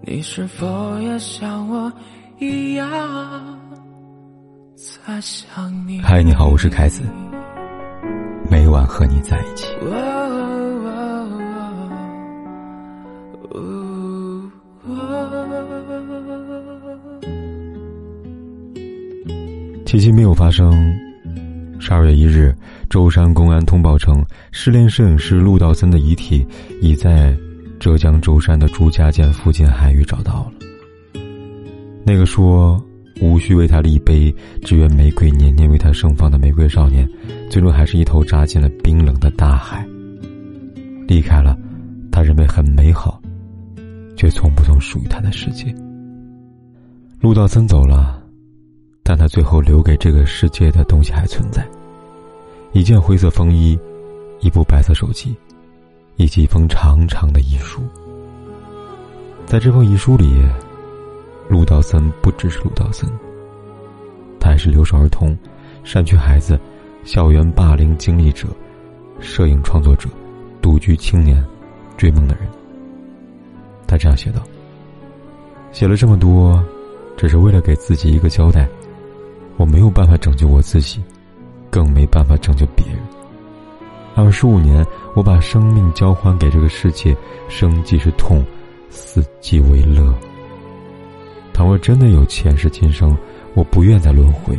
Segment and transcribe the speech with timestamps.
[0.00, 1.92] 你是否也像我
[2.38, 2.86] 一样
[4.76, 6.00] 在想你？
[6.00, 7.02] 嗨，你好，我是凯子，
[8.48, 9.66] 每晚和你在一起。
[19.84, 20.94] 奇迹没有发生。
[21.80, 22.54] 十二月一日，
[22.90, 24.22] 舟山公安通报称，
[24.52, 26.46] 失联摄影师陆道森的遗体
[26.82, 27.34] 已在
[27.78, 30.52] 浙江舟山的朱家涧附近海域找到了。
[32.04, 32.82] 那个说
[33.20, 37.08] 无需为他立碑，只愿玫瑰年年为他盛放的玫瑰少年，
[37.50, 39.86] 最终还是一头扎进了冰冷的大海，
[41.06, 41.56] 离开了
[42.10, 43.20] 他认为很美好，
[44.16, 45.74] 却从不曾属于他的世界。
[47.20, 48.22] 陆道森走了，
[49.02, 51.66] 但他最后留给这个世界的东西还存在。
[52.72, 53.78] 一件灰色风衣，
[54.40, 55.34] 一部白色手机，
[56.18, 57.80] 以及一封长长的遗书。
[59.46, 60.46] 在这封遗书里，
[61.48, 63.10] 陆道森不只是陆道森，
[64.38, 65.34] 他还是留守儿童、
[65.82, 66.60] 山区孩子、
[67.04, 68.48] 校园霸凌经历者、
[69.18, 70.06] 摄影创作者、
[70.60, 71.42] 独居青年、
[71.96, 72.46] 追梦的人。
[73.86, 74.42] 他这样写道
[75.72, 76.62] ：“写了这么多，
[77.16, 78.68] 只是为了给自己一个交代。
[79.56, 81.02] 我没有办法拯救我自己。”
[81.70, 82.98] 更没办法拯救别人。
[84.20, 87.16] 二十五年，我把生命交还给这个世界，
[87.48, 88.44] 生即是痛，
[88.90, 90.12] 死即为乐。
[91.52, 93.16] 倘若真的有前世今生，
[93.54, 94.58] 我不愿再轮回，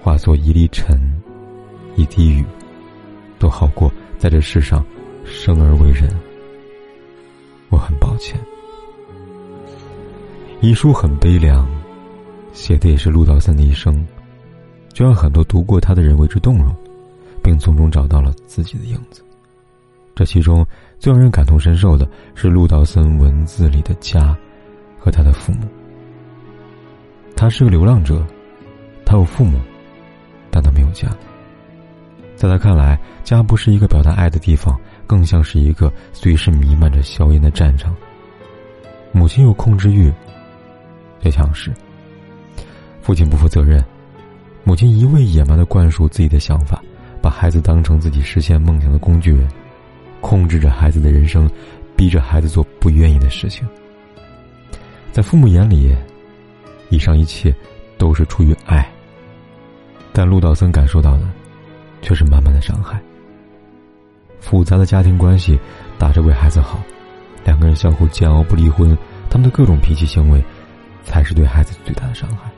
[0.00, 0.98] 化作一粒尘，
[1.94, 2.42] 一滴雨，
[3.38, 4.82] 都好过在这世上
[5.26, 6.08] 生而为人。
[7.68, 8.40] 我很抱歉。
[10.62, 11.68] 遗书很悲凉，
[12.54, 14.06] 写的也是陆道森的一生。
[14.94, 16.74] 就让很多读过他的人为之动容，
[17.48, 19.24] 并从中找到了自己的影子。
[20.14, 20.66] 这其中
[20.98, 24.36] 最让人感同身受的是陆道森文字里的家
[24.98, 25.66] 和他的父母。
[27.34, 28.22] 他是个流浪者，
[29.02, 29.58] 他有父母，
[30.50, 31.08] 但他没有家。
[32.36, 37.96] 在他看来，家不是一个表达爱的地方，更像是一个随时弥漫着硝烟的战场。
[39.10, 40.12] 母亲有控制欲，
[41.22, 41.72] 也强势。
[43.00, 43.82] 父亲不负责任。
[44.64, 46.82] 母亲一味野蛮的灌输自己的想法，
[47.28, 49.46] 把孩子当成自己实现梦想的工具人，
[50.22, 51.46] 控制着孩子的人生，
[51.94, 53.68] 逼着孩子做不愿意的事情。
[55.12, 55.94] 在父母眼里，
[56.88, 57.54] 以上一切
[57.98, 58.90] 都是出于爱，
[60.10, 61.28] 但陆道森感受到的，
[62.00, 62.98] 却是满满的伤害。
[64.40, 65.60] 复杂的家庭关系，
[65.98, 66.80] 打着为孩子好，
[67.44, 68.96] 两个人相互煎熬不离婚，
[69.28, 70.42] 他们的各种脾气行为，
[71.04, 72.50] 才是对孩子最大的伤害。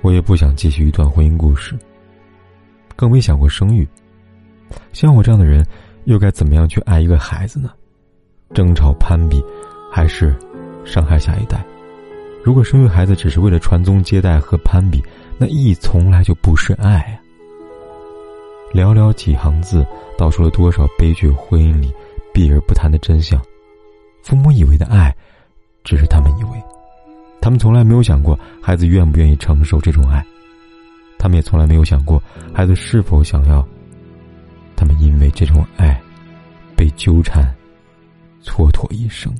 [0.00, 1.78] 我也不想继续一段婚姻故事，
[3.02, 3.84] 更没想过生育。
[4.92, 5.66] 像我这样的人，
[6.04, 7.72] 又该怎么样去爱一个孩子呢？
[8.54, 9.42] 争吵攀比，
[9.90, 10.32] 还是
[10.84, 11.64] 伤害下一代？
[12.44, 15.02] 如果生育孩子只是为了传宗接代和攀比，
[15.36, 17.18] 那意义从来就不是爱啊！
[18.72, 19.84] 寥寥几行字，
[20.16, 21.92] 道出了多少悲剧婚姻里
[22.32, 23.42] 避而不谈的真相。
[24.22, 25.12] 父母以为的爱，
[25.82, 26.50] 只是他们以为。
[27.40, 30.24] 他们从来没有想过孩子愿不愿意承受这种爱，
[31.22, 32.20] 他们也从来没有想过
[32.52, 33.64] 孩子是否想要。
[34.74, 35.96] 他们因为这种爱，
[36.76, 37.44] 被纠缠，
[38.42, 39.32] 蹉跎一生。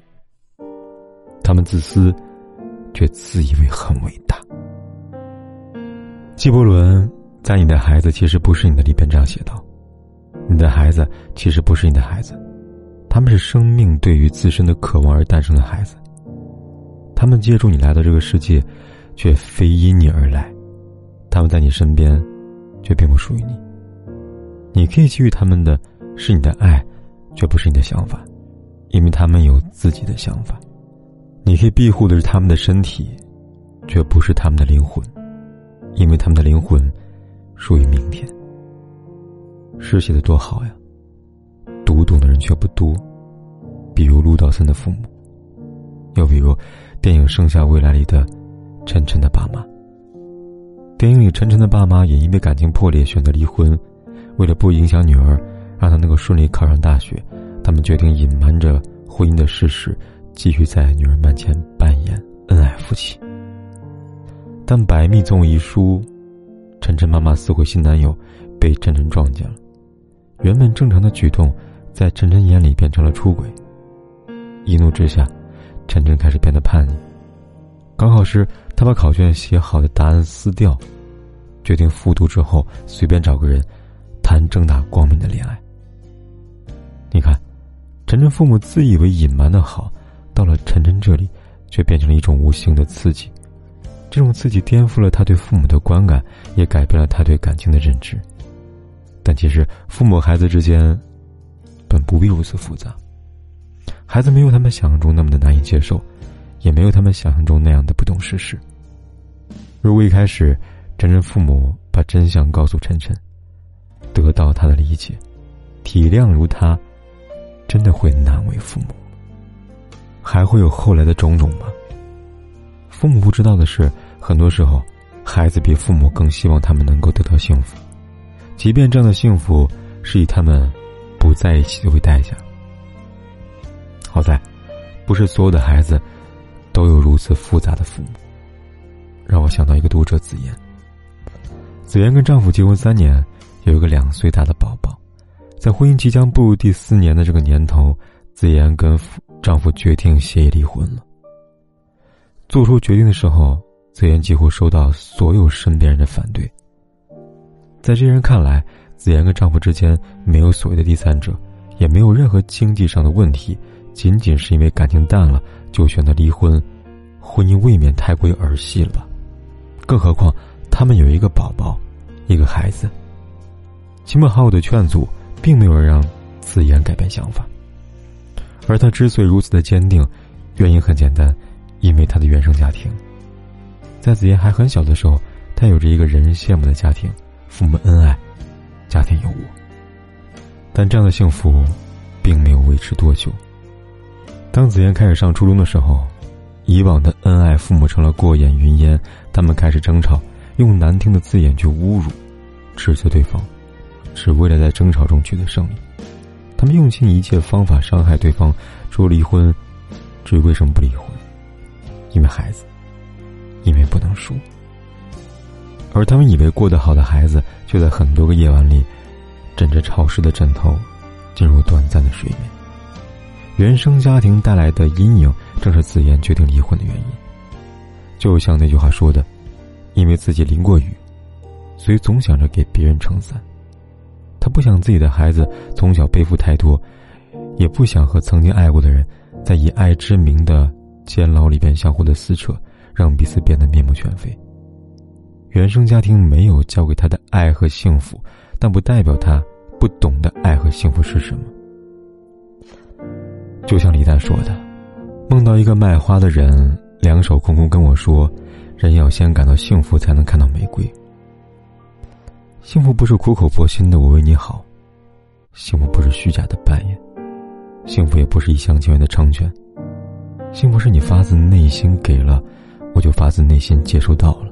[1.42, 2.14] 他们自私，
[2.94, 4.38] 却自以为很伟大。
[6.36, 7.10] 纪伯伦
[7.42, 9.60] 在《你的孩子其实不是你的》里边这样写道
[10.48, 11.04] ：“你的孩子
[11.34, 12.40] 其实不是你的孩子，
[13.10, 15.96] 他们是生命对于自身的渴望而诞生的孩子。”
[17.16, 18.62] 他们借助你来到这个世界，
[19.16, 20.51] 却非因你而来；
[21.32, 22.22] 他们在你身边，
[22.82, 23.58] 却并不属于你。
[24.74, 25.78] 你可以给予他们的
[26.14, 26.84] 是你的爱，
[27.34, 28.22] 却不是你的想法，
[28.90, 30.60] 因为他们有自己的想法。
[31.42, 33.08] 你可以庇护的是他们的身体，
[33.88, 35.02] 却不是他们的灵魂，
[35.94, 36.80] 因为他们的灵魂
[37.56, 38.28] 属于明天。
[39.78, 40.74] 诗写的多好呀，
[41.86, 42.94] 读懂的人却不多。
[43.94, 44.98] 比如陆道森的父母，
[46.16, 46.54] 又比如。
[47.02, 48.24] 电影《盛夏未来》里的
[48.86, 49.60] 晨晨的爸妈。
[51.02, 53.76] 电影里，晨晨的爸妈也因为感情破裂选择离婚。
[54.36, 55.36] 为了不影响女儿，
[55.76, 57.20] 让她能够顺利考上大学，
[57.64, 59.98] 他们决定隐瞒着婚姻的事实，
[60.32, 62.14] 继续在女儿面前扮演
[62.50, 63.18] 恩爱夫妻。
[64.64, 66.00] 但百密总有一疏，
[66.80, 68.16] 晨晨妈妈撕毁新男友，
[68.60, 69.54] 被晨晨撞见了。
[70.42, 71.52] 原本正常的举动，
[71.92, 73.44] 在晨晨眼里变成了出轨。
[74.64, 75.26] 一怒之下。
[75.88, 76.94] 晨晨开始变得叛逆。
[78.02, 78.44] 高考时，
[78.74, 80.76] 他把考卷写好的答案撕掉，
[81.62, 83.64] 决定复读之后随便找个人
[84.24, 85.56] 谈正大光明的恋爱。
[87.12, 87.32] 你看，
[88.08, 89.88] 晨晨父母自以为隐瞒的好，
[90.34, 91.28] 到了晨晨这里，
[91.70, 93.30] 却变成了一种无形的刺激。
[94.10, 96.20] 这种刺激颠覆了他对父母的观感，
[96.56, 98.20] 也改变了他对感情的认知。
[99.22, 101.00] 但其实，父母孩子之间
[101.86, 102.92] 本不必如此复杂。
[104.04, 106.02] 孩子没有他们想象中那么的难以接受，
[106.62, 108.58] 也没有他们想象中那样的不懂世事。
[109.80, 110.56] 如果一开始，
[110.96, 113.16] 晨晨父母把真相告诉晨晨，
[114.14, 115.18] 得到他的理解、
[115.82, 116.78] 体谅如他，
[117.66, 118.86] 真的会难为父母？
[120.22, 121.66] 还会有后来的种种吗？
[122.88, 124.80] 父母不知道的是，很多时候，
[125.24, 127.76] 孩子比父母更希望他们能够得到幸福，
[128.56, 129.68] 即便这样的幸福
[130.04, 130.70] 是以他们
[131.18, 132.36] 不在一起为代价。
[134.08, 134.40] 好在，
[135.04, 136.00] 不是所有的孩子
[136.72, 138.08] 都有如此复杂的父母。
[139.26, 140.54] 让我想到一个读者子言。
[141.84, 143.24] 子言跟丈夫结婚三年，
[143.64, 144.98] 有一个两岁大的宝宝。
[145.58, 147.96] 在婚姻即将步入第四年的这个年头，
[148.34, 148.98] 子言跟
[149.42, 151.02] 丈夫决定协议离婚了。
[152.48, 153.60] 做出决定的时候，
[153.92, 156.50] 子言几乎收到所有身边人的反对。
[157.80, 158.64] 在这些人看来，
[158.96, 161.32] 子言跟丈夫之间没有所谓的第三者，
[161.78, 163.56] 也没有任何经济上的问题，
[163.92, 165.42] 仅仅是因为感情淡了
[165.72, 166.62] 就选择离婚，
[167.18, 169.06] 婚姻未免太过于儿戏了吧？
[169.86, 170.32] 更何况，
[170.70, 171.78] 他们有一个宝宝，
[172.28, 172.88] 一个孩子。
[174.04, 175.08] 亲朋好友的劝阻，
[175.40, 176.04] 并没有让
[176.40, 177.46] 子言改变想法。
[178.68, 180.06] 而他之所以如此的坚定，
[180.56, 181.34] 原因很简单，
[181.80, 182.90] 因为他的原生家庭。
[184.00, 185.20] 在子言还很小的时候，
[185.56, 187.10] 他有着一个人人羡慕的家庭，
[187.48, 188.16] 父母恩爱，
[188.88, 189.44] 家庭有我。
[190.72, 191.52] 但这样的幸福，
[192.22, 193.30] 并没有维持多久。
[194.52, 196.06] 当子言开始上初中的时候。
[196.64, 198.98] 以往的恩爱，父母成了过眼云烟。
[199.32, 200.20] 他们开始争吵，
[200.58, 202.04] 用难听的字眼去侮辱、
[202.76, 203.42] 指责对方，
[204.14, 205.72] 只为了在争吵中取得胜利。
[206.56, 208.54] 他们用尽一切方法伤害对方，
[208.90, 209.52] 说离婚，
[210.24, 211.08] 至于为什么不离婚？
[212.12, 212.64] 因为孩子，
[213.64, 214.34] 因为不能输。
[215.92, 218.84] 而他们以为过得好的孩子，却在很多个夜晚里，
[219.56, 220.78] 枕着潮湿的枕头，
[221.34, 222.38] 进入短暂的睡眠。
[223.62, 225.32] 原生家庭带来的阴影。
[225.60, 227.04] 正是子言决定离婚的原因。
[228.18, 229.24] 就像那句话说的
[229.94, 230.92] ：“因为自己淋过雨，
[231.76, 233.40] 所以总想着给别人撑伞。”
[234.40, 236.80] 他不想自己的孩子从小背负太多，
[237.56, 239.06] 也不想和曾经爱过的人
[239.44, 240.68] 在以爱之名的
[241.06, 242.52] 监牢里边相互的撕扯，
[242.92, 244.36] 让彼此变得面目全非。
[245.50, 248.20] 原生家庭没有教给他的爱和幸福，
[248.58, 249.40] 但不代表他
[249.78, 251.44] 不懂得爱和幸福是什么。
[253.72, 254.54] 就像李诞说的。
[255.30, 258.30] 梦到一个卖花的人，两手空空跟我说
[258.76, 260.84] ：“人要先感到幸福，才能看到玫瑰。
[262.60, 264.62] 幸福不是苦口婆心的我为你好，
[265.54, 266.98] 幸福不是虚假的扮演，
[267.86, 269.50] 幸福也不是一厢情愿的成全。
[270.52, 272.42] 幸福是你发自内心给了，
[272.94, 274.51] 我就发自内心接收到了。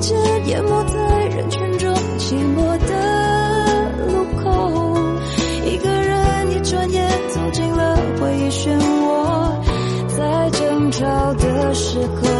[0.00, 4.96] 间淹没在人群中寂寞的路口，
[5.64, 9.52] 一个人一转眼走进了回忆漩涡，
[10.08, 12.39] 在争吵的时候。